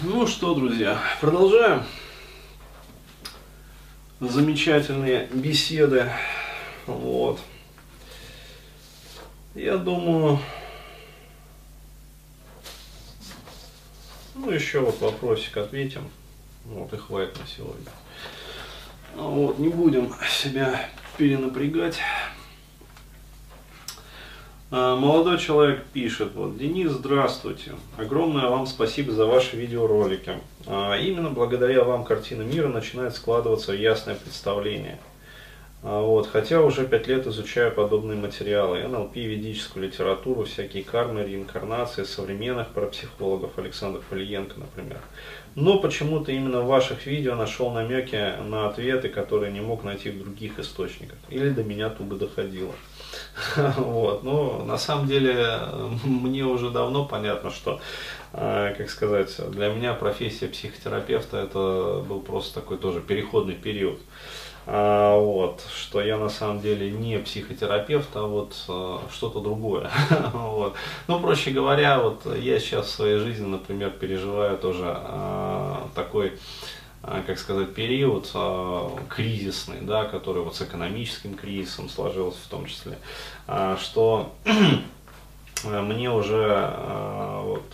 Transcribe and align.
Ну 0.00 0.28
что, 0.28 0.54
друзья, 0.54 0.96
продолжаем 1.20 1.82
замечательные 4.20 5.26
беседы. 5.32 6.08
Вот. 6.86 7.40
Я 9.56 9.76
думаю, 9.76 10.38
ну 14.36 14.50
еще 14.52 14.80
вот 14.80 15.00
вопросик 15.00 15.56
ответим. 15.56 16.08
Вот 16.64 16.92
и 16.92 16.96
хватит 16.96 17.36
на 17.40 17.46
сегодня. 17.48 17.90
Вот, 19.16 19.58
не 19.58 19.68
будем 19.68 20.14
себя 20.30 20.88
перенапрягать. 21.16 21.98
А, 24.70 24.96
молодой 24.96 25.38
человек 25.38 25.82
пишет, 25.94 26.32
вот, 26.34 26.58
Денис, 26.58 26.90
здравствуйте. 26.90 27.72
Огромное 27.96 28.48
вам 28.48 28.66
спасибо 28.66 29.12
за 29.12 29.24
ваши 29.24 29.56
видеоролики. 29.56 30.32
А, 30.66 30.94
именно 30.94 31.30
благодаря 31.30 31.84
вам 31.84 32.04
картина 32.04 32.42
мира 32.42 32.68
начинает 32.68 33.16
складываться 33.16 33.72
ясное 33.72 34.14
представление. 34.14 34.98
А, 35.82 36.02
вот, 36.02 36.26
хотя 36.26 36.60
уже 36.60 36.86
пять 36.86 37.06
лет 37.06 37.26
изучаю 37.26 37.72
подобные 37.72 38.18
материалы, 38.18 38.86
НЛП, 38.86 39.16
ведическую 39.16 39.86
литературу, 39.86 40.44
всякие 40.44 40.84
кармы, 40.84 41.24
реинкарнации, 41.24 42.02
современных 42.02 42.68
парапсихологов, 42.68 43.56
Александр 43.56 44.02
Фалиенко, 44.10 44.60
например. 44.60 45.00
Но 45.54 45.78
почему-то 45.78 46.30
именно 46.30 46.60
в 46.60 46.66
ваших 46.66 47.06
видео 47.06 47.36
нашел 47.36 47.70
намеки 47.70 48.34
на 48.42 48.68
ответы, 48.68 49.08
которые 49.08 49.50
не 49.50 49.62
мог 49.62 49.82
найти 49.82 50.10
в 50.10 50.18
других 50.18 50.58
источниках. 50.58 51.16
Или 51.30 51.48
до 51.48 51.64
меня 51.64 51.88
туго 51.88 52.16
доходило. 52.16 52.74
Вот. 53.76 54.22
Но 54.22 54.64
на 54.64 54.78
самом 54.78 55.06
деле 55.06 55.60
мне 56.04 56.44
уже 56.44 56.70
давно 56.70 57.04
понятно, 57.04 57.50
что, 57.50 57.80
э, 58.32 58.74
как 58.76 58.90
сказать, 58.90 59.34
для 59.50 59.68
меня 59.68 59.94
профессия 59.94 60.48
психотерапевта 60.48 61.38
это 61.38 62.04
был 62.08 62.20
просто 62.20 62.60
такой 62.60 62.78
тоже 62.78 63.00
переходный 63.00 63.54
период. 63.54 64.00
А, 64.70 65.18
вот, 65.18 65.62
что 65.74 66.02
я 66.02 66.18
на 66.18 66.28
самом 66.28 66.60
деле 66.60 66.90
не 66.90 67.18
психотерапевт, 67.18 68.10
а 68.14 68.24
вот 68.24 68.54
а, 68.68 69.00
что-то 69.10 69.40
другое. 69.40 69.90
вот. 70.34 70.74
Ну, 71.06 71.20
проще 71.20 71.52
говоря, 71.52 71.98
вот 72.00 72.26
я 72.36 72.60
сейчас 72.60 72.88
в 72.88 72.90
своей 72.90 73.16
жизни, 73.18 73.46
например, 73.46 73.92
переживаю 73.92 74.58
тоже 74.58 74.84
а, 74.84 75.88
такой 75.94 76.34
как 77.26 77.38
сказать, 77.38 77.74
период 77.74 78.30
а, 78.34 78.96
кризисный, 79.08 79.80
да, 79.82 80.04
который 80.04 80.42
вот 80.42 80.56
с 80.56 80.62
экономическим 80.62 81.34
кризисом 81.34 81.88
сложился 81.88 82.38
в 82.44 82.48
том 82.48 82.66
числе, 82.66 82.98
а, 83.46 83.76
что 83.76 84.34
мне 85.64 86.10
уже 86.10 86.72
вот 87.44 87.64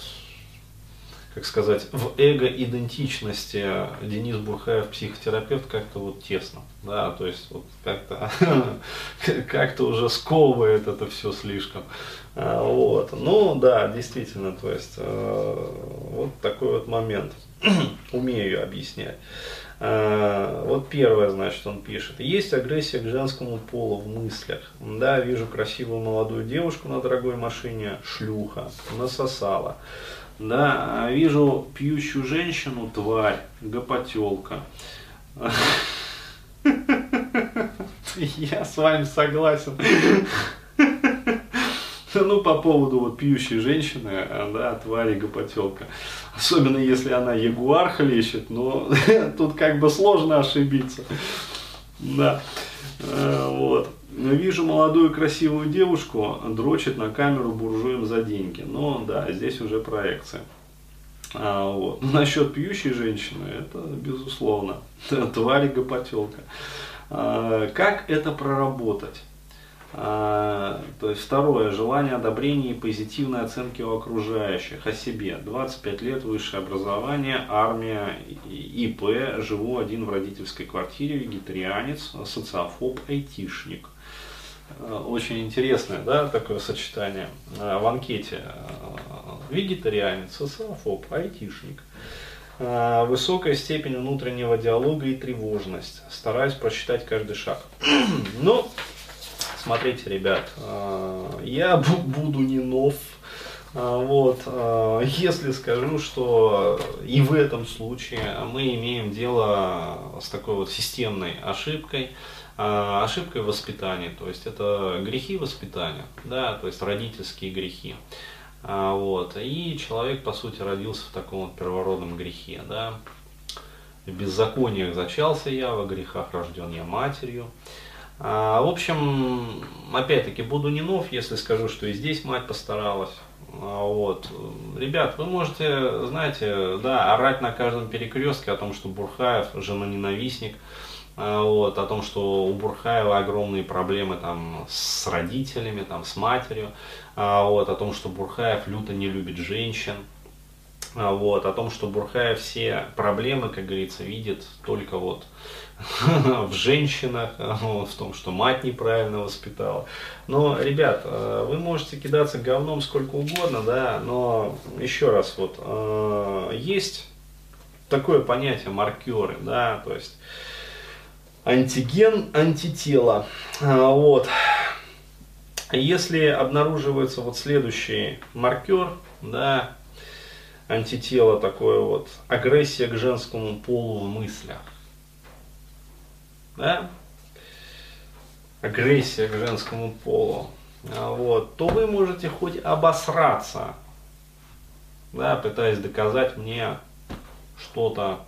как 1.34 1.44
сказать, 1.46 1.88
в 1.90 2.12
эго-идентичности 2.16 3.88
Денис 4.02 4.36
Бурхаев 4.36 4.86
психотерапевт 4.90 5.66
как-то 5.66 5.98
вот 5.98 6.22
тесно, 6.22 6.60
да, 6.84 7.10
то 7.10 7.26
есть 7.26 7.50
вот 7.50 7.64
как-то 7.82 8.30
как-то 9.48 9.88
уже 9.88 10.08
сковывает 10.10 10.86
это 10.86 11.08
все 11.08 11.32
слишком, 11.32 11.82
вот, 12.36 13.10
ну 13.12 13.56
да, 13.56 13.88
действительно, 13.88 14.52
то 14.52 14.70
есть 14.70 14.96
вот 14.96 16.30
такой 16.40 16.74
вот 16.74 16.86
момент. 16.86 17.32
умею 18.12 18.62
объяснять. 18.62 19.16
А, 19.80 20.64
вот 20.64 20.88
первое, 20.88 21.30
значит, 21.30 21.66
он 21.66 21.82
пишет. 21.82 22.20
Есть 22.20 22.54
агрессия 22.54 23.00
к 23.00 23.06
женскому 23.06 23.58
полу 23.58 23.98
в 23.98 24.06
мыслях. 24.06 24.60
Да, 24.80 25.20
вижу 25.20 25.46
красивую 25.46 26.00
молодую 26.00 26.44
девушку 26.44 26.88
на 26.88 27.00
дорогой 27.00 27.36
машине, 27.36 27.98
шлюха, 28.04 28.70
насосала. 28.98 29.76
Да, 30.38 31.08
вижу 31.10 31.68
пьющую 31.74 32.24
женщину, 32.24 32.90
тварь, 32.92 33.40
гопотелка. 33.60 34.60
Я 38.16 38.64
с 38.64 38.76
вами 38.76 39.04
согласен. 39.04 39.76
Ну, 42.24 42.40
по 42.40 42.58
поводу 42.58 43.00
вот 43.00 43.18
пьющей 43.18 43.58
женщины, 43.58 44.10
да, 44.52 44.80
твари 44.82 45.14
гопотелка. 45.14 45.86
Особенно 46.34 46.78
если 46.78 47.12
она 47.12 47.34
ягуар 47.34 47.90
хлещет, 47.90 48.50
но 48.50 48.90
тут 49.38 49.54
как 49.54 49.80
бы 49.80 49.90
сложно 49.90 50.38
ошибиться. 50.38 51.02
Да, 51.98 52.42
э, 53.00 53.48
вот. 53.50 53.88
Вижу 54.10 54.64
молодую 54.64 55.12
красивую 55.12 55.68
девушку, 55.68 56.38
дрочит 56.48 56.96
на 56.96 57.10
камеру 57.10 57.50
буржуем 57.50 58.06
за 58.06 58.22
деньги. 58.22 58.62
Но 58.62 59.04
да, 59.06 59.30
здесь 59.32 59.60
уже 59.60 59.80
проекция. 59.80 60.42
А, 61.34 61.68
вот. 61.68 62.02
Насчет 62.12 62.54
пьющей 62.54 62.92
женщины, 62.92 63.48
это 63.48 63.78
безусловно, 63.78 64.76
твари 65.34 65.68
гопотелка. 65.68 66.42
А, 67.10 67.68
как 67.74 68.08
это 68.08 68.30
проработать? 68.30 69.22
А, 69.96 70.82
то 70.98 71.10
есть 71.10 71.22
второе, 71.22 71.70
желание 71.70 72.14
одобрения 72.14 72.72
и 72.72 72.74
позитивной 72.74 73.42
оценки 73.42 73.80
у 73.80 73.96
окружающих, 73.96 74.86
о 74.88 74.92
себе. 74.92 75.36
25 75.36 76.02
лет, 76.02 76.24
высшее 76.24 76.64
образование, 76.64 77.44
армия, 77.48 78.18
ИП, 78.50 79.38
живу 79.38 79.78
один 79.78 80.04
в 80.04 80.10
родительской 80.10 80.66
квартире, 80.66 81.18
вегетарианец, 81.18 82.12
социофоб, 82.26 82.98
айтишник. 83.08 83.88
А, 84.80 85.00
очень 85.00 85.44
интересное, 85.44 86.00
да, 86.00 86.26
такое 86.26 86.58
сочетание 86.58 87.28
а, 87.60 87.78
в 87.78 87.86
анкете. 87.86 88.42
Вегетарианец, 89.50 90.34
социофоб, 90.34 91.06
айтишник. 91.12 91.82
Высокая 92.58 93.56
степень 93.56 93.96
внутреннего 93.96 94.56
диалога 94.56 95.06
и 95.06 95.16
тревожность. 95.16 96.02
Стараюсь 96.08 96.54
просчитать 96.54 97.04
каждый 97.04 97.34
шаг. 97.34 97.58
Ну, 98.40 98.70
смотрите, 99.64 100.10
ребят, 100.10 100.50
э, 100.58 101.40
я 101.44 101.76
буду 101.76 102.40
не 102.40 102.58
нов. 102.58 102.94
Э, 103.74 104.04
вот, 104.04 104.42
э, 104.44 105.02
если 105.06 105.52
скажу, 105.52 105.98
что 105.98 106.78
и 107.06 107.20
в 107.22 107.32
этом 107.32 107.66
случае 107.66 108.36
мы 108.52 108.74
имеем 108.74 109.10
дело 109.10 110.20
с 110.20 110.28
такой 110.28 110.54
вот 110.54 110.70
системной 110.70 111.36
ошибкой, 111.42 112.10
ошибкой 112.56 113.42
воспитания, 113.42 114.14
то 114.16 114.28
есть 114.28 114.46
это 114.46 115.00
грехи 115.04 115.36
воспитания, 115.36 116.04
да, 116.22 116.54
то 116.54 116.68
есть 116.68 116.80
родительские 116.82 117.50
грехи. 117.50 117.96
Вот. 118.62 119.36
И 119.36 119.76
человек, 119.76 120.22
по 120.22 120.32
сути, 120.32 120.62
родился 120.62 121.02
в 121.06 121.12
таком 121.12 121.46
вот 121.46 121.56
первородном 121.56 122.16
грехе, 122.16 122.62
да. 122.68 122.94
В 124.06 124.12
беззакониях 124.12 124.94
зачался 124.94 125.50
я, 125.50 125.74
во 125.74 125.84
грехах 125.84 126.28
рожден 126.32 126.70
я 126.70 126.84
матерью. 126.84 127.50
А, 128.18 128.62
в 128.62 128.68
общем, 128.68 129.64
опять-таки, 129.92 130.42
буду 130.42 130.68
не 130.68 130.82
нов, 130.82 131.10
если 131.10 131.36
скажу, 131.36 131.68
что 131.68 131.86
и 131.86 131.92
здесь 131.92 132.24
мать 132.24 132.46
постаралась. 132.46 133.14
А, 133.60 133.84
вот. 133.84 134.30
Ребят, 134.76 135.18
вы 135.18 135.26
можете, 135.26 136.06
знаете, 136.06 136.78
да, 136.78 137.14
орать 137.14 137.40
на 137.40 137.52
каждом 137.52 137.88
перекрестке 137.88 138.52
о 138.52 138.56
том, 138.56 138.72
что 138.72 138.88
Бурхаев 138.88 139.48
жена 139.54 139.86
ненавистник, 139.86 140.56
а, 141.16 141.42
вот, 141.42 141.78
о 141.78 141.86
том, 141.86 142.02
что 142.02 142.44
у 142.44 142.52
Бурхаева 142.52 143.18
огромные 143.18 143.64
проблемы 143.64 144.16
там 144.16 144.64
с 144.68 145.06
родителями, 145.06 145.82
там 145.82 146.04
с 146.04 146.16
матерью, 146.16 146.70
вот, 147.16 147.68
о 147.68 147.74
том, 147.74 147.94
что 147.94 148.08
Бурхаев 148.08 148.66
люто 148.66 148.92
не 148.92 149.08
любит 149.08 149.36
женщин, 149.36 149.94
вот, 150.94 151.46
о 151.46 151.52
том, 151.52 151.70
что 151.70 151.86
Бурхаев 151.86 152.40
все 152.40 152.86
проблемы, 152.96 153.48
как 153.48 153.66
говорится, 153.66 154.04
видит 154.04 154.44
только 154.64 154.98
вот 154.98 155.24
в 156.02 156.52
женщинах, 156.52 157.30
в 157.38 157.88
том, 157.98 158.14
что 158.14 158.30
мать 158.30 158.64
неправильно 158.64 159.20
воспитала. 159.20 159.86
Но, 160.26 160.60
ребят, 160.60 161.02
э, 161.04 161.46
вы 161.48 161.58
можете 161.58 161.96
кидаться 161.96 162.38
говном 162.38 162.80
сколько 162.80 163.16
угодно, 163.16 163.62
да, 163.62 164.00
но 164.04 164.58
еще 164.78 165.10
раз, 165.10 165.34
вот, 165.36 165.56
э, 165.58 166.50
есть 166.54 167.08
такое 167.88 168.20
понятие 168.20 168.70
маркеры, 168.70 169.36
да, 169.40 169.82
то 169.84 169.94
есть 169.94 170.16
антиген, 171.44 172.30
антитело, 172.32 173.26
а, 173.60 173.88
вот. 173.90 174.28
Если 175.72 176.26
обнаруживается 176.26 177.20
вот 177.20 177.36
следующий 177.36 178.20
маркер, 178.32 178.90
да, 179.22 179.76
антитело 180.68 181.40
такое 181.40 181.80
вот, 181.80 182.08
агрессия 182.28 182.86
к 182.86 182.96
женскому 182.96 183.58
полу 183.60 184.00
в 184.00 184.04
мыслях, 184.04 184.60
да, 186.56 186.90
агрессия 188.62 189.28
к 189.28 189.32
женскому 189.32 189.92
полу, 190.04 190.50
а, 190.96 191.10
вот, 191.10 191.56
то 191.56 191.68
вы 191.68 191.86
можете 191.86 192.28
хоть 192.28 192.62
обосраться, 192.64 193.74
да, 195.12 195.36
пытаясь 195.36 195.78
доказать 195.78 196.36
мне 196.36 196.78
что-то, 197.58 198.20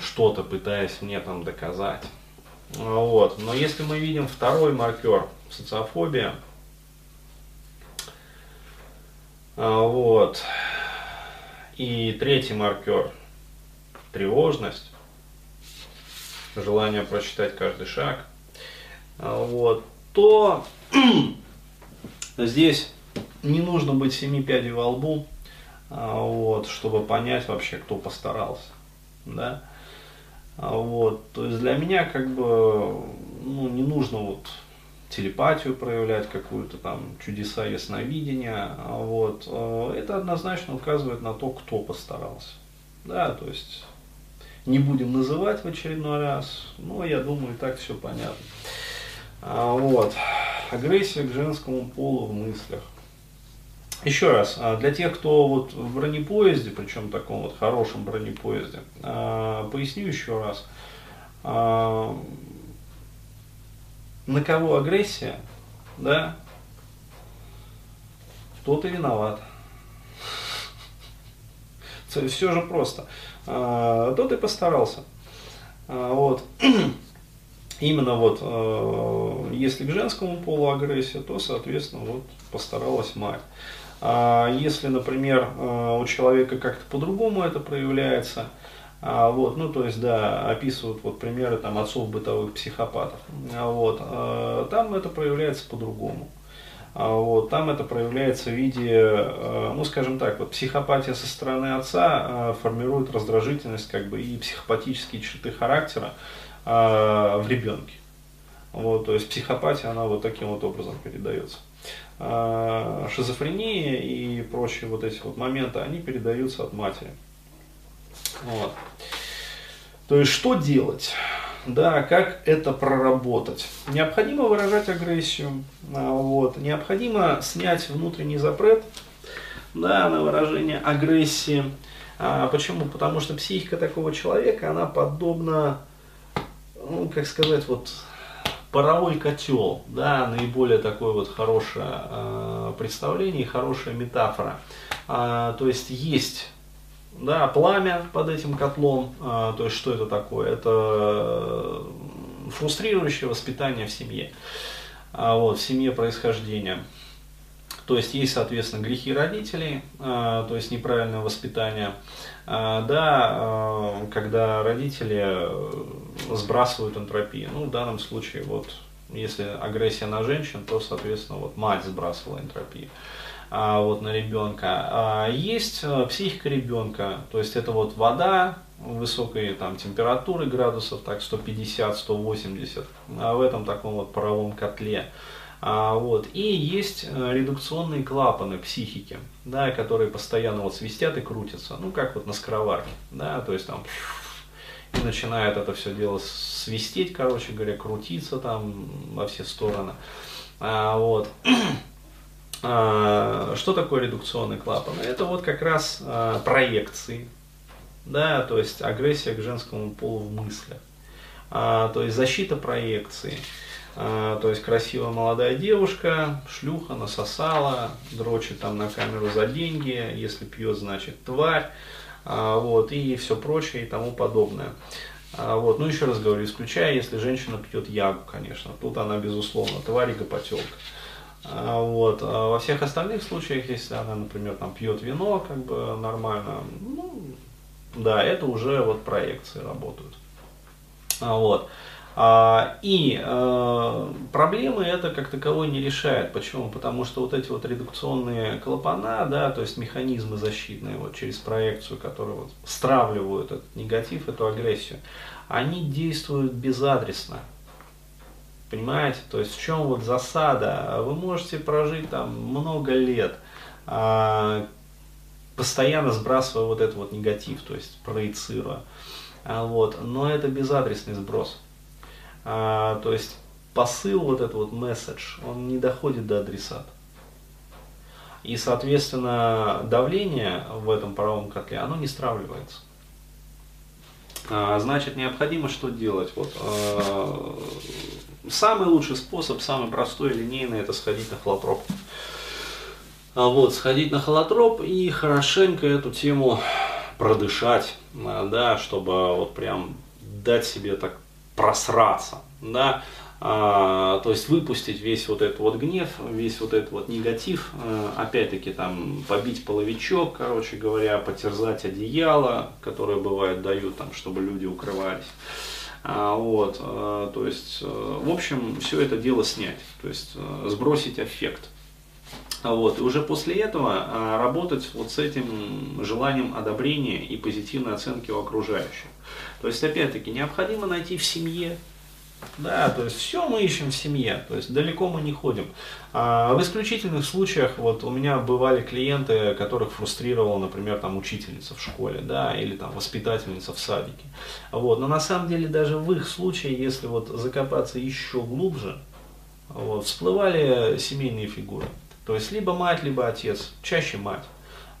что-то 0.00 0.42
пытаясь 0.42 1.00
мне 1.02 1.20
там 1.20 1.44
доказать. 1.44 2.02
А, 2.76 2.98
вот. 2.98 3.38
Но 3.38 3.54
если 3.54 3.82
мы 3.82 3.98
видим 3.98 4.26
второй 4.26 4.72
маркер, 4.72 5.26
социофобия, 5.50 6.34
а, 6.34 6.36
вот, 9.56 10.42
и 11.76 12.12
третий 12.12 12.54
маркер– 12.54 13.10
тревожность, 14.16 14.90
желание 16.56 17.02
прочитать 17.02 17.54
каждый 17.54 17.86
шаг, 17.86 18.24
а, 19.18 19.44
вот, 19.44 19.84
то 20.14 20.64
здесь 22.38 22.94
не 23.42 23.60
нужно 23.60 23.92
быть 23.92 24.14
семи 24.14 24.42
пядей 24.42 24.72
во 24.72 24.88
лбу, 24.88 25.26
а, 25.90 26.18
вот, 26.18 26.66
чтобы 26.66 27.04
понять 27.04 27.46
вообще, 27.48 27.76
кто 27.76 27.96
постарался. 27.96 28.70
Да? 29.26 29.64
А, 30.56 30.74
вот, 30.74 31.30
то 31.32 31.44
есть 31.44 31.58
для 31.58 31.76
меня 31.76 32.04
как 32.06 32.34
бы 32.34 33.04
ну, 33.44 33.68
не 33.68 33.82
нужно 33.82 34.18
вот 34.18 34.46
телепатию 35.08 35.74
проявлять, 35.74 36.28
какую-то 36.28 36.76
там 36.78 37.16
чудеса 37.24 37.66
ясновидения. 37.66 38.70
Вот. 38.88 39.44
Э, 39.46 39.94
это 39.96 40.16
однозначно 40.16 40.74
указывает 40.74 41.22
на 41.22 41.34
то, 41.34 41.50
кто 41.50 41.78
постарался. 41.80 42.54
Да, 43.04 43.30
то 43.30 43.46
есть 43.46 43.84
не 44.66 44.80
будем 44.80 45.12
называть 45.12 45.62
в 45.62 45.68
очередной 45.68 46.20
раз, 46.20 46.66
но 46.78 47.04
я 47.04 47.20
думаю, 47.20 47.54
и 47.54 47.56
так 47.56 47.78
все 47.78 47.94
понятно. 47.94 48.34
А, 49.40 49.72
вот. 49.72 50.12
Агрессия 50.72 51.22
к 51.22 51.32
женскому 51.32 51.88
полу 51.88 52.26
в 52.26 52.34
мыслях. 52.34 52.82
Еще 54.04 54.32
раз, 54.32 54.56
а, 54.58 54.76
для 54.76 54.90
тех, 54.90 55.14
кто 55.14 55.46
вот 55.46 55.72
в 55.72 55.94
бронепоезде, 55.94 56.70
причем 56.70 57.10
таком 57.10 57.42
вот 57.42 57.56
хорошем 57.58 58.04
бронепоезде, 58.04 58.80
а, 59.02 59.68
поясню 59.70 60.08
еще 60.08 60.42
раз. 60.42 60.66
На 64.26 64.42
кого 64.42 64.76
агрессия, 64.76 65.36
да, 65.98 66.36
тот 68.64 68.84
и 68.84 68.88
виноват. 68.88 69.40
Все 72.08 72.52
же 72.52 72.62
просто. 72.62 73.06
Тот 73.44 74.32
и 74.32 74.36
постарался. 74.36 75.04
Вот. 75.86 76.42
Именно 77.80 78.14
вот, 78.14 78.38
э, 78.40 79.54
если 79.54 79.84
к 79.84 79.90
женскому 79.90 80.38
полу 80.38 80.70
агрессия, 80.70 81.20
то, 81.20 81.38
соответственно, 81.38 82.04
вот 82.06 82.22
постаралась 82.50 83.14
мать. 83.16 83.42
А 84.00 84.48
если, 84.50 84.88
например, 84.88 85.50
э, 85.58 85.98
у 86.00 86.04
человека 86.06 86.56
как-то 86.56 86.82
по-другому 86.90 87.42
это 87.42 87.60
проявляется, 87.60 88.46
а, 89.06 89.30
вот, 89.30 89.56
ну, 89.56 89.72
то 89.72 89.84
есть, 89.84 90.00
да, 90.00 90.48
описывают 90.50 91.02
вот 91.02 91.18
примеры 91.18 91.56
там 91.56 91.78
отцов 91.78 92.08
бытовых 92.08 92.54
психопатов. 92.54 93.20
А, 93.54 93.70
вот, 93.70 94.00
э, 94.00 94.66
там 94.70 94.94
это 94.94 95.08
проявляется 95.08 95.68
по-другому. 95.68 96.28
А, 96.94 97.14
вот, 97.14 97.50
там 97.50 97.70
это 97.70 97.84
проявляется 97.84 98.50
в 98.50 98.54
виде, 98.54 99.30
ну, 99.74 99.84
скажем 99.84 100.18
так, 100.18 100.38
вот 100.38 100.50
психопатия 100.50 101.14
со 101.14 101.26
стороны 101.26 101.74
отца 101.74 102.54
формирует 102.62 103.10
раздражительность, 103.12 103.88
как 103.88 104.08
бы, 104.08 104.20
и 104.20 104.38
психопатические 104.38 105.20
черты 105.20 105.52
характера, 105.52 106.12
а, 106.68 107.38
в 107.38 107.48
ребенке. 107.48 107.94
Вот, 108.72 109.06
то 109.06 109.14
есть 109.14 109.30
психопатия, 109.30 109.88
она 109.88 110.04
вот 110.04 110.20
таким 110.20 110.48
вот 110.48 110.64
образом 110.64 110.96
передается. 111.02 111.58
А, 112.18 113.08
шизофрения 113.14 114.00
и 114.00 114.42
прочие 114.42 114.90
вот 114.90 115.04
эти 115.04 115.20
вот 115.22 115.36
моменты, 115.36 115.78
они 115.78 116.00
передаются 116.00 116.64
от 116.64 116.72
матери. 116.72 117.10
Вот. 118.44 118.72
То 120.08 120.16
есть 120.16 120.32
что 120.32 120.54
делать? 120.54 121.14
Да, 121.66 122.02
как 122.02 122.42
это 122.44 122.72
проработать? 122.72 123.66
Необходимо 123.88 124.44
выражать 124.44 124.88
агрессию, 124.88 125.64
а, 125.92 126.12
вот. 126.12 126.58
необходимо 126.58 127.40
снять 127.42 127.88
внутренний 127.88 128.38
запрет 128.38 128.84
да, 129.74 130.08
на 130.08 130.20
выражение 130.20 130.78
агрессии. 130.78 131.64
А, 132.18 132.46
почему? 132.46 132.84
Потому 132.84 133.18
что 133.18 133.34
психика 133.34 133.76
такого 133.76 134.12
человека, 134.12 134.70
она 134.70 134.86
подобна 134.86 135.78
ну, 136.88 137.10
как 137.12 137.26
сказать, 137.26 137.66
вот 137.68 137.90
паровой 138.70 139.16
котел, 139.16 139.82
да, 139.88 140.26
наиболее 140.26 140.78
такое 140.78 141.12
вот 141.12 141.32
хорошее 141.34 142.02
э, 142.10 142.72
представление 142.78 143.46
хорошая 143.46 143.94
метафора. 143.94 144.58
А, 145.08 145.54
то 145.54 145.66
есть 145.68 145.90
есть 145.90 146.48
да, 147.20 147.46
пламя 147.48 148.02
под 148.12 148.28
этим 148.28 148.56
котлом, 148.56 149.14
а, 149.20 149.52
то 149.54 149.64
есть 149.64 149.76
что 149.76 149.92
это 149.92 150.06
такое? 150.06 150.52
Это 150.52 151.82
фрустрирующее 152.50 153.28
воспитание 153.28 153.86
в 153.86 153.90
семье, 153.90 154.32
а, 155.12 155.36
вот, 155.36 155.58
в 155.58 155.62
семье 155.62 155.92
происхождения. 155.92 156.78
То 157.86 157.96
есть 157.96 158.14
есть, 158.14 158.32
соответственно, 158.32 158.82
грехи 158.82 159.12
родителей, 159.12 159.82
а, 159.98 160.46
то 160.46 160.56
есть 160.56 160.70
неправильное 160.70 161.20
воспитание. 161.20 161.92
Да, 162.46 164.06
когда 164.12 164.62
родители 164.62 165.20
э, 165.20 165.84
сбрасывают 166.30 166.96
энтропию. 166.96 167.50
Ну, 167.52 167.64
в 167.64 167.72
данном 167.72 167.98
случае, 167.98 168.44
вот, 168.44 168.68
если 169.12 169.42
агрессия 169.42 170.06
на 170.06 170.22
женщин, 170.22 170.64
то, 170.64 170.78
соответственно, 170.78 171.40
вот 171.40 171.56
мать 171.56 171.82
сбрасывала 171.84 172.38
энтропию 172.38 172.88
вот, 173.50 174.02
на 174.02 174.12
ребенка. 174.12 174.88
А 174.90 175.28
есть 175.28 175.80
э, 175.82 176.06
психика 176.08 176.48
ребенка, 176.48 177.20
то 177.30 177.38
есть 177.38 177.56
это 177.56 177.72
вот 177.72 177.96
вода 177.96 178.58
высокой 178.78 179.54
там, 179.54 179.76
температуры 179.76 180.46
градусов, 180.46 181.02
так 181.02 181.20
150-180, 181.20 182.84
а 183.18 183.34
в 183.34 183.40
этом 183.40 183.64
таком 183.64 183.94
вот 183.94 184.12
паровом 184.12 184.52
котле. 184.52 185.10
А, 185.60 185.94
вот. 185.94 186.28
И 186.34 186.42
есть 186.42 187.08
э, 187.10 187.32
редукционные 187.32 188.02
клапаны 188.02 188.58
психики, 188.58 189.18
да, 189.44 189.70
которые 189.70 190.10
постоянно 190.10 190.62
вот 190.62 190.74
свистят 190.74 191.16
и 191.16 191.20
крутятся, 191.20 191.76
ну 191.80 191.90
как 191.90 192.14
вот 192.14 192.26
на 192.26 192.32
скороварке, 192.32 192.90
да, 193.10 193.40
то 193.40 193.52
есть 193.52 193.66
там 193.66 193.84
и 194.92 195.04
начинает 195.04 195.56
это 195.56 195.74
все 195.74 195.94
дело 195.94 196.18
свистеть, 196.18 197.12
короче 197.12 197.52
говоря, 197.52 197.76
крутиться 197.76 198.38
там 198.38 198.88
во 199.14 199.26
все 199.26 199.44
стороны. 199.44 199.92
А, 200.60 200.96
вот. 200.98 201.28
А, 202.68 203.54
что 203.56 203.72
такое 203.72 204.02
редукционный 204.02 204.56
клапан? 204.56 204.94
Это 205.00 205.24
вот 205.24 205.42
как 205.42 205.62
раз 205.62 206.02
а, 206.04 206.40
проекции, 206.40 207.28
да, 208.04 208.42
то 208.42 208.58
есть 208.58 208.82
агрессия 208.82 209.34
к 209.34 209.40
женскому 209.40 209.90
полу 209.90 210.18
в 210.18 210.32
мыслях, 210.32 210.78
а, 211.50 211.88
то 211.90 212.02
есть 212.02 212.16
защита 212.16 212.56
проекции. 212.56 213.38
То 213.94 214.50
есть 214.50 214.62
красивая 214.62 215.08
молодая 215.08 215.54
девушка, 215.54 216.42
шлюха, 216.50 216.92
насосала, 216.92 217.92
дрочит 218.12 218.60
там 218.60 218.76
на 218.76 218.90
камеру 218.90 219.30
за 219.30 219.46
деньги, 219.46 220.12
если 220.14 220.44
пьет, 220.44 220.76
значит 220.76 221.24
тварь, 221.24 221.70
вот, 222.26 222.92
и 222.92 223.16
все 223.16 223.36
прочее 223.36 223.84
и 223.84 223.86
тому 223.86 224.12
подобное. 224.12 224.68
Вот, 225.38 225.78
ну 225.78 225.86
еще 225.86 226.04
раз 226.04 226.18
говорю, 226.18 226.44
исключая, 226.44 226.92
если 226.92 227.16
женщина 227.16 227.56
пьет 227.56 227.88
ягу, 227.88 228.20
конечно, 228.30 228.72
тут 228.82 228.98
она 228.98 229.16
безусловно 229.16 229.80
тварь 229.80 230.10
и 230.10 230.12
гопотелка. 230.12 230.76
Вот. 231.52 232.20
А 232.22 232.48
во 232.50 232.58
всех 232.58 232.82
остальных 232.82 233.22
случаях, 233.22 233.68
если 233.68 233.94
она, 233.94 234.14
например, 234.14 234.54
там 234.54 234.72
пьет 234.72 235.02
вино, 235.02 235.44
как 235.46 235.58
бы 235.58 235.96
нормально, 235.96 236.62
ну, 236.80 237.22
да, 237.94 238.22
это 238.22 238.46
уже 238.46 238.82
вот 238.82 239.02
проекции 239.02 239.60
работают. 239.60 240.14
Вот. 241.20 241.68
А, 242.18 242.78
и 242.80 243.20
э, 243.22 244.12
проблемы 244.32 244.84
это 244.84 245.10
как 245.10 245.28
таковой 245.28 245.68
не 245.68 245.82
решает. 245.82 246.32
Почему? 246.32 246.70
Потому 246.70 247.04
что 247.04 247.20
вот 247.20 247.34
эти 247.34 247.50
вот 247.50 247.66
редукционные 247.66 248.58
клапана, 248.58 249.26
да, 249.26 249.50
то 249.50 249.60
есть 249.60 249.76
механизмы 249.76 250.38
защитные 250.38 250.96
вот 250.96 251.14
через 251.14 251.36
проекцию, 251.36 251.98
которые 251.98 252.36
вот 252.36 252.50
стравливают 252.64 253.52
этот 253.52 253.76
негатив, 253.76 254.30
эту 254.30 254.46
агрессию, 254.46 254.98
они 255.48 255.84
действуют 255.90 256.52
безадресно. 256.52 257.36
Понимаете? 258.70 259.20
То 259.30 259.38
есть 259.38 259.54
в 259.54 259.60
чем 259.60 259.84
вот 259.84 260.02
засада? 260.02 261.00
Вы 261.02 261.14
можете 261.14 261.58
прожить 261.58 262.10
там 262.10 262.36
много 262.36 262.92
лет, 262.92 263.36
а, 263.86 264.66
постоянно 265.54 266.10
сбрасывая 266.10 266.66
вот 266.66 266.80
этот 266.80 266.96
вот 266.96 267.12
негатив, 267.12 267.62
то 267.62 267.74
есть 267.74 267.98
проецируя. 268.04 268.80
А, 269.44 269.64
вот. 269.64 270.02
Но 270.02 270.28
это 270.28 270.48
безадресный 270.48 271.14
сброс. 271.14 271.60
А, 272.44 272.98
то 273.00 273.12
есть 273.12 273.36
посыл, 273.72 274.20
вот 274.20 274.40
этот 274.40 274.54
вот 274.54 274.72
месседж, 274.72 275.38
он 275.46 275.68
не 275.68 275.78
доходит 275.78 276.26
до 276.26 276.40
адресата. 276.40 276.90
И, 278.42 278.56
соответственно, 278.56 279.82
давление 279.84 280.64
в 280.72 280.90
этом 280.90 281.14
паровом 281.14 281.50
котле, 281.50 281.78
оно 281.78 281.96
не 281.96 282.06
стравливается. 282.06 282.80
Значит, 284.48 285.16
необходимо 285.16 285.68
что 285.68 285.88
делать? 285.88 286.32
Вот, 286.36 286.52
самый 288.48 288.88
лучший 288.88 289.16
способ, 289.16 289.60
самый 289.60 289.90
простой, 289.90 290.30
линейный, 290.30 290.80
это 290.80 290.92
сходить 290.92 291.30
на 291.30 291.38
холотроп. 291.38 291.82
А 293.34 293.48
вот, 293.48 293.74
сходить 293.74 294.10
на 294.10 294.20
холотроп 294.20 294.80
и 294.82 295.10
хорошенько 295.10 295.86
эту 295.86 296.10
тему 296.10 296.60
продышать, 297.18 297.96
да, 298.14 298.78
чтобы 298.78 299.36
вот 299.36 299.54
прям 299.54 299.96
дать 300.20 300.64
себе 300.64 300.96
так 300.96 301.18
просраться, 301.54 302.38
да, 302.60 303.02
а, 303.38 304.20
то 304.20 304.30
есть 304.30 304.48
выпустить 304.48 305.00
весь 305.00 305.28
вот 305.28 305.42
этот 305.42 305.58
вот 305.58 305.76
гнев, 305.76 306.08
весь 306.30 306.58
вот 306.60 306.72
этот 306.72 306.90
вот 306.92 307.08
негатив, 307.08 307.70
а, 307.84 308.14
опять-таки 308.16 308.72
там 308.72 309.24
побить 309.28 309.64
половичок, 309.64 310.38
короче 310.38 310.76
говоря, 310.76 311.18
потерзать 311.18 311.84
одеяло, 311.84 312.72
которое 312.80 313.18
бывает 313.18 313.60
дают 313.60 313.96
там, 313.96 314.08
чтобы 314.14 314.40
люди 314.40 314.64
укрывались. 314.64 315.26
А, 316.08 316.36
вот, 316.36 316.76
а, 316.78 317.32
то 317.32 317.48
есть, 317.48 317.80
а, 317.82 318.20
в 318.20 318.30
общем, 318.30 318.78
все 318.80 319.00
это 319.00 319.16
дело 319.16 319.44
снять, 319.44 319.80
то 320.00 320.06
есть 320.06 320.34
а, 320.36 320.68
сбросить 320.68 321.18
эффект. 321.18 321.68
Вот, 322.62 323.00
и 323.00 323.02
уже 323.02 323.22
после 323.22 323.56
этого 323.56 324.04
а, 324.06 324.38
работать 324.38 324.88
вот 324.94 325.10
с 325.10 325.18
этим 325.18 326.04
желанием 326.04 326.56
одобрения 326.56 327.24
и 327.24 327.36
позитивной 327.36 327.94
оценки 327.94 328.30
у 328.30 328.38
окружающих. 328.38 329.06
То 329.60 329.66
есть, 329.66 329.82
опять-таки, 329.82 330.30
необходимо 330.30 330.86
найти 330.86 331.16
в 331.16 331.24
семье 331.24 331.76
да, 332.58 332.88
то 332.90 333.04
есть 333.04 333.16
все 333.16 333.48
мы 333.48 333.62
ищем 333.62 333.90
в 333.90 333.94
семье, 333.94 334.44
то 334.48 334.56
есть 334.56 334.72
далеко 334.72 335.08
мы 335.08 335.20
не 335.20 335.32
ходим. 335.32 335.66
А 336.12 336.54
в 336.54 336.62
исключительных 336.62 337.24
случаях, 337.24 337.78
вот 337.78 338.02
у 338.04 338.10
меня 338.10 338.38
бывали 338.38 338.80
клиенты, 338.80 339.54
которых 339.54 339.92
фрустрировала, 339.92 340.58
например, 340.58 340.98
там 340.98 341.16
учительница 341.18 341.74
в 341.74 341.82
школе, 341.82 342.20
да, 342.20 342.54
или 342.54 342.76
там 342.76 342.92
воспитательница 342.92 343.72
в 343.72 343.78
садике. 343.78 344.24
Вот, 344.72 344.98
но 344.98 345.08
на 345.08 345.20
самом 345.20 345.48
деле 345.48 345.68
даже 345.68 345.98
в 345.98 346.10
их 346.12 346.26
случае, 346.26 346.74
если 346.74 347.06
вот 347.06 347.28
закопаться 347.28 347.98
еще 347.98 348.40
глубже, 348.40 348.98
вот, 349.68 350.06
всплывали 350.06 350.96
семейные 350.98 351.48
фигуры. 351.48 351.86
То 352.24 352.34
есть 352.34 352.50
либо 352.52 352.72
мать, 352.72 353.02
либо 353.02 353.26
отец, 353.28 353.72
чаще 353.82 354.16
мать. 354.16 354.44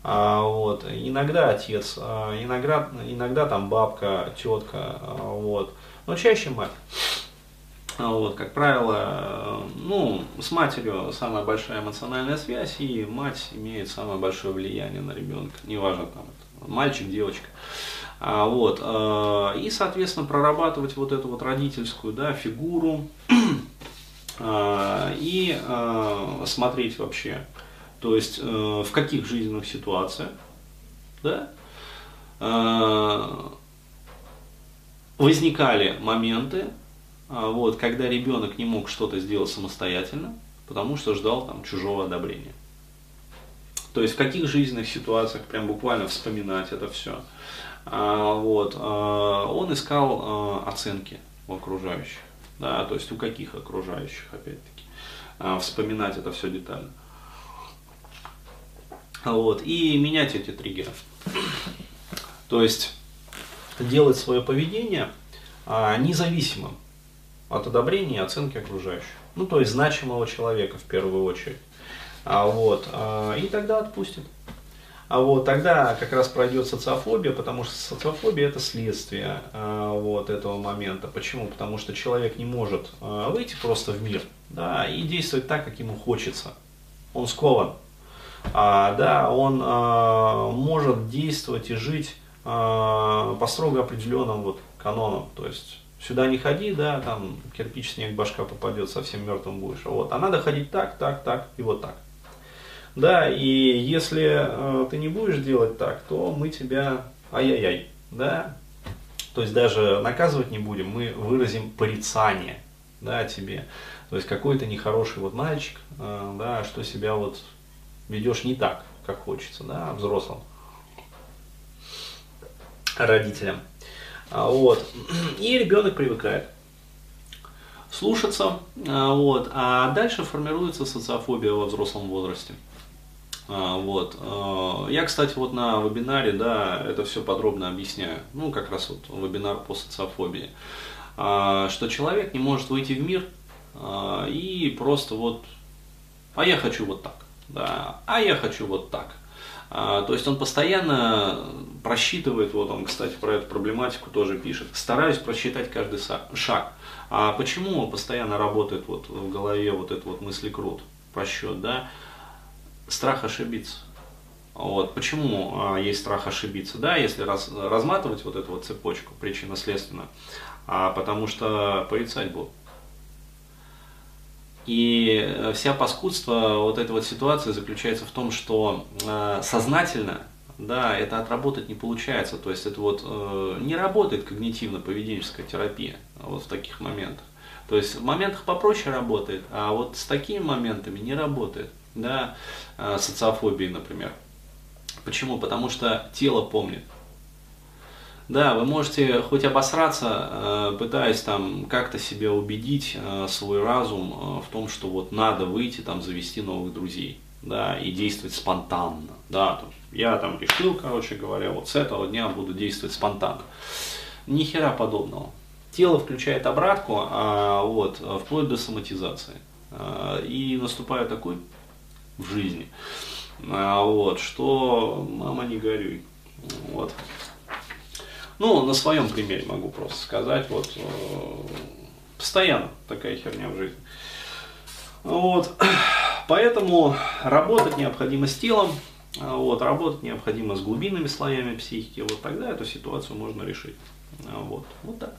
А, 0.08 0.42
вот, 0.42 0.84
иногда 0.88 1.50
отец, 1.50 1.98
а, 1.98 2.32
иногда, 2.40 2.90
иногда 3.08 3.46
там 3.46 3.68
бабка, 3.68 4.32
тетка, 4.36 5.00
а, 5.00 5.32
вот, 5.32 5.74
но 6.06 6.14
чаще 6.14 6.50
мать. 6.50 6.70
Вот, 7.98 8.34
как 8.34 8.52
правило, 8.52 9.62
ну, 9.76 10.22
с 10.38 10.50
матерью 10.50 11.12
самая 11.12 11.44
большая 11.44 11.80
эмоциональная 11.80 12.36
связь, 12.36 12.76
и 12.78 13.06
мать 13.06 13.50
имеет 13.52 13.88
самое 13.88 14.18
большое 14.18 14.52
влияние 14.52 15.00
на 15.00 15.12
ребенка, 15.12 15.56
неважно 15.64 16.06
там 16.06 16.26
мальчик, 16.68 17.08
девочка. 17.10 17.46
А, 18.18 18.46
вот, 18.46 18.80
а, 18.82 19.54
и, 19.54 19.70
соответственно, 19.70 20.26
прорабатывать 20.26 20.96
вот 20.96 21.12
эту 21.12 21.28
вот 21.28 21.42
родительскую 21.42 22.12
да, 22.12 22.32
фигуру 22.32 23.08
а, 24.38 25.12
и 25.18 25.58
смотреть 26.46 26.98
вообще, 26.98 27.44
то 28.00 28.14
есть 28.14 28.38
в 28.38 28.90
каких 28.92 29.26
жизненных 29.26 29.66
ситуациях, 29.66 30.30
да, 31.22 31.48
возникали 35.18 35.98
моменты, 36.00 36.66
вот, 37.28 37.76
когда 37.76 38.08
ребенок 38.08 38.58
не 38.58 38.64
мог 38.64 38.88
что-то 38.88 39.18
сделать 39.18 39.50
самостоятельно, 39.50 40.34
потому 40.66 40.96
что 40.96 41.14
ждал 41.14 41.46
там 41.46 41.64
чужого 41.64 42.04
одобрения. 42.04 42.52
То 43.94 44.02
есть 44.02 44.14
в 44.14 44.18
каких 44.18 44.46
жизненных 44.46 44.88
ситуациях 44.88 45.44
прям 45.44 45.66
буквально 45.66 46.06
вспоминать 46.06 46.70
это 46.70 46.88
все. 46.88 47.22
А, 47.86 48.34
вот, 48.34 48.76
а, 48.78 49.46
он 49.46 49.72
искал 49.72 50.20
а, 50.22 50.68
оценки 50.68 51.18
у 51.48 51.54
окружающих. 51.54 52.18
Да, 52.58 52.84
то 52.84 52.94
есть 52.94 53.10
у 53.12 53.16
каких 53.16 53.54
окружающих, 53.54 54.26
опять-таки. 54.32 54.84
А, 55.38 55.58
вспоминать 55.58 56.18
это 56.18 56.32
все 56.32 56.50
детально. 56.50 56.90
Вот, 59.24 59.62
и 59.62 59.98
менять 59.98 60.34
эти 60.34 60.50
триггеры. 60.50 60.90
То 62.48 62.62
есть 62.62 62.92
делать 63.80 64.16
свое 64.16 64.42
поведение 64.42 65.10
а, 65.64 65.96
независимым 65.96 66.76
от 67.48 67.66
одобрения 67.66 68.16
и 68.16 68.20
оценки 68.20 68.58
окружающих. 68.58 69.06
Ну, 69.34 69.46
то 69.46 69.60
есть 69.60 69.72
значимого 69.72 70.26
человека 70.26 70.78
в 70.78 70.82
первую 70.82 71.24
очередь. 71.24 71.58
А, 72.24 72.46
вот, 72.46 72.88
а, 72.92 73.34
и 73.36 73.46
тогда 73.46 73.78
отпустит. 73.78 74.24
А 75.08 75.20
вот 75.20 75.44
тогда 75.44 75.94
как 75.94 76.12
раз 76.12 76.26
пройдет 76.26 76.66
социофобия, 76.66 77.30
потому 77.30 77.62
что 77.62 77.72
социофобия 77.74 78.48
это 78.48 78.58
следствие 78.58 79.40
а, 79.52 79.92
вот 79.92 80.30
этого 80.30 80.58
момента. 80.58 81.06
Почему? 81.06 81.46
Потому 81.46 81.78
что 81.78 81.94
человек 81.94 82.36
не 82.38 82.44
может 82.44 82.90
а, 83.00 83.30
выйти 83.30 83.54
просто 83.62 83.92
в 83.92 84.02
мир, 84.02 84.22
да, 84.50 84.88
и 84.88 85.02
действовать 85.02 85.46
так, 85.46 85.64
как 85.64 85.78
ему 85.78 85.94
хочется. 85.96 86.54
Он 87.14 87.28
скован. 87.28 87.74
А, 88.52 88.94
да, 88.94 89.30
он 89.30 89.60
а, 89.62 90.50
может 90.50 91.08
действовать 91.08 91.70
и 91.70 91.74
жить 91.74 92.16
а, 92.44 93.34
по 93.36 93.46
строго 93.46 93.80
определенным 93.80 94.42
вот 94.42 94.58
канонам. 94.78 95.28
То 95.36 95.46
есть 95.46 95.78
сюда 96.00 96.26
не 96.26 96.38
ходи, 96.38 96.74
да, 96.74 97.00
там 97.00 97.38
кирпич, 97.56 97.92
снег, 97.92 98.14
башка 98.14 98.44
попадет, 98.44 98.90
совсем 98.90 99.26
мертвым 99.26 99.60
будешь. 99.60 99.84
Вот. 99.84 100.12
А 100.12 100.18
надо 100.18 100.40
ходить 100.40 100.70
так, 100.70 100.98
так, 100.98 101.24
так 101.24 101.48
и 101.56 101.62
вот 101.62 101.80
так. 101.80 101.96
Да, 102.94 103.28
и 103.28 103.46
если 103.46 104.46
э, 104.48 104.86
ты 104.90 104.96
не 104.96 105.08
будешь 105.08 105.38
делать 105.38 105.76
так, 105.76 106.02
то 106.08 106.32
мы 106.32 106.48
тебя 106.48 107.02
ай-яй-яй, 107.30 107.88
да. 108.10 108.56
То 109.34 109.42
есть 109.42 109.52
даже 109.52 110.00
наказывать 110.00 110.50
не 110.50 110.58
будем, 110.58 110.88
мы 110.88 111.12
выразим 111.12 111.70
порицание, 111.70 112.58
да, 113.02 113.24
тебе. 113.24 113.66
То 114.08 114.16
есть 114.16 114.26
какой-то 114.26 114.64
нехороший 114.64 115.20
вот 115.22 115.34
мальчик, 115.34 115.78
э, 115.98 116.34
да, 116.38 116.64
что 116.64 116.82
себя 116.84 117.14
вот 117.14 117.42
ведешь 118.08 118.44
не 118.44 118.54
так, 118.54 118.84
как 119.04 119.18
хочется, 119.20 119.64
да, 119.64 119.92
взрослым 119.92 120.38
родителям. 122.96 123.60
А, 124.30 124.48
вот. 124.50 124.84
И 125.38 125.58
ребенок 125.58 125.96
привыкает 125.96 126.48
слушаться, 127.90 128.58
а, 128.86 129.14
вот, 129.14 129.50
а 129.54 129.90
дальше 129.92 130.24
формируется 130.24 130.84
социофобия 130.84 131.52
во 131.52 131.66
взрослом 131.66 132.08
возрасте. 132.08 132.54
А, 133.48 133.76
вот. 133.76 134.16
Я, 134.90 135.04
кстати, 135.04 135.34
вот 135.36 135.52
на 135.52 135.80
вебинаре, 135.80 136.32
да, 136.32 136.82
это 136.86 137.04
все 137.04 137.22
подробно 137.22 137.68
объясняю. 137.68 138.18
Ну, 138.34 138.50
как 138.50 138.70
раз 138.70 138.90
вот 138.90 139.08
вебинар 139.08 139.56
по 139.56 139.74
социофобии. 139.74 140.50
Что 141.14 141.88
человек 141.88 142.34
не 142.34 142.40
может 142.40 142.68
выйти 142.68 142.92
в 142.92 143.02
мир 143.02 143.24
и 144.28 144.76
просто 144.78 145.14
вот, 145.14 145.44
а 146.34 146.44
я 146.44 146.58
хочу 146.58 146.84
вот 146.84 147.02
так, 147.02 147.16
да, 147.48 148.00
а 148.04 148.20
я 148.20 148.36
хочу 148.36 148.66
вот 148.66 148.90
так. 148.90 149.16
А, 149.70 150.02
то 150.02 150.12
есть 150.12 150.26
он 150.28 150.38
постоянно 150.38 151.44
просчитывает, 151.82 152.52
вот 152.54 152.70
он, 152.70 152.84
кстати, 152.84 153.14
про 153.14 153.34
эту 153.34 153.46
проблематику 153.46 154.10
тоже 154.10 154.38
пишет, 154.38 154.68
стараюсь 154.72 155.18
просчитать 155.18 155.70
каждый 155.70 156.00
шаг. 156.34 156.72
А 157.10 157.32
почему 157.32 157.88
постоянно 157.88 158.38
работает 158.38 158.84
вот 158.88 159.08
в 159.08 159.30
голове 159.30 159.72
вот 159.72 159.90
этот 159.90 160.04
вот 160.04 160.20
мыслекрут, 160.20 160.82
просчет, 161.12 161.60
да? 161.60 161.88
Страх 162.88 163.24
ошибиться. 163.24 163.78
Вот. 164.54 164.94
Почему 164.94 165.60
а, 165.60 165.76
есть 165.76 166.00
страх 166.00 166.26
ошибиться? 166.26 166.78
Да, 166.78 166.96
если 166.96 167.22
раз, 167.22 167.50
разматывать 167.54 168.24
вот 168.24 168.36
эту 168.36 168.52
вот 168.52 168.64
цепочку 168.64 169.12
причинно-следственно, 169.20 170.06
а, 170.66 170.90
потому 170.90 171.26
что 171.26 171.86
порицать 171.90 172.32
будут. 172.32 172.50
И 174.66 175.22
э, 175.24 175.52
вся 175.54 175.72
паскудство 175.72 176.58
вот 176.58 176.78
этой 176.78 176.90
вот 176.90 177.04
ситуации 177.04 177.52
заключается 177.52 178.04
в 178.04 178.10
том, 178.10 178.30
что 178.32 178.86
э, 179.04 179.40
сознательно, 179.42 180.22
да, 180.58 180.98
это 180.98 181.18
отработать 181.20 181.68
не 181.68 181.74
получается. 181.74 182.36
То 182.36 182.50
есть 182.50 182.66
это 182.66 182.80
вот 182.80 183.02
э, 183.04 183.58
не 183.60 183.76
работает 183.76 184.28
когнитивно-поведенческая 184.30 185.46
терапия 185.46 185.96
вот 186.20 186.42
в 186.42 186.46
таких 186.46 186.80
моментах. 186.80 187.24
То 187.68 187.76
есть 187.76 187.96
в 187.96 188.02
моментах 188.02 188.42
попроще 188.42 188.94
работает, 188.94 189.42
а 189.50 189.72
вот 189.72 189.96
с 189.96 190.04
такими 190.04 190.38
моментами 190.38 190.98
не 190.98 191.14
работает. 191.14 191.70
Да, 191.94 192.36
э, 192.76 192.98
социофобии, 192.98 193.68
например. 193.68 194.12
Почему? 195.04 195.38
Потому 195.38 195.70
что 195.70 196.10
тело 196.12 196.42
помнит. 196.42 196.82
Да, 198.28 198.54
вы 198.54 198.64
можете 198.64 199.20
хоть 199.20 199.44
обосраться, 199.44 200.28
э, 200.30 200.76
пытаясь 200.78 201.22
там 201.22 201.66
как-то 201.66 201.98
себя 201.98 202.32
убедить, 202.32 202.96
э, 203.00 203.26
свой 203.28 203.62
разум 203.62 204.12
э, 204.12 204.42
в 204.42 204.50
том, 204.50 204.68
что 204.68 204.88
вот 204.88 205.12
надо 205.12 205.44
выйти, 205.44 205.80
там, 205.80 206.02
завести 206.02 206.42
новых 206.42 206.74
друзей, 206.74 207.20
да, 207.42 207.78
и 207.78 207.92
действовать 207.92 208.34
спонтанно, 208.34 209.02
да, 209.28 209.56
там, 209.56 209.68
я 209.92 210.16
там 210.16 210.40
решил, 210.40 210.74
короче 210.74 211.14
говоря, 211.14 211.52
вот 211.52 211.68
с 211.68 211.76
этого 211.76 212.08
дня 212.08 212.28
буду 212.28 212.52
действовать 212.52 212.94
спонтанно. 212.96 213.42
Ни 214.26 214.42
хера 214.42 214.72
подобного. 214.72 215.30
Тело 215.70 216.00
включает 216.00 216.46
обратку, 216.46 217.06
а, 217.08 217.62
вот, 217.62 218.00
вплоть 218.24 218.48
до 218.48 218.56
соматизации. 218.56 219.34
И 220.24 220.58
наступает 220.60 221.08
такой 221.08 221.36
в 222.18 222.32
жизни, 222.32 222.68
а, 223.50 223.84
вот, 223.84 224.18
что 224.18 225.06
мама 225.08 225.44
не 225.44 225.58
горюй. 225.58 226.02
Вот. 226.72 226.92
Ну, 228.38 228.66
на 228.66 228.74
своем 228.74 229.08
примере 229.08 229.46
могу 229.46 229.70
просто 229.70 229.98
сказать, 229.98 230.50
вот, 230.50 230.70
э, 230.76 230.80
постоянно 232.18 232.68
такая 232.88 233.16
херня 233.16 233.48
в 233.48 233.56
жизни. 233.56 233.78
Вот, 235.04 235.54
поэтому 236.28 236.96
работать 237.22 237.78
необходимо 237.78 238.26
с 238.26 238.34
телом, 238.34 238.70
вот, 239.18 239.62
работать 239.62 240.02
необходимо 240.02 240.54
с 240.56 240.60
глубинными 240.60 241.06
слоями 241.06 241.56
психики, 241.56 242.00
вот 242.00 242.20
тогда 242.20 242.50
эту 242.50 242.64
ситуацию 242.64 243.16
можно 243.16 243.42
решить. 243.42 243.76
Вот, 244.18 244.66
вот 244.82 244.98
так. 244.98 245.16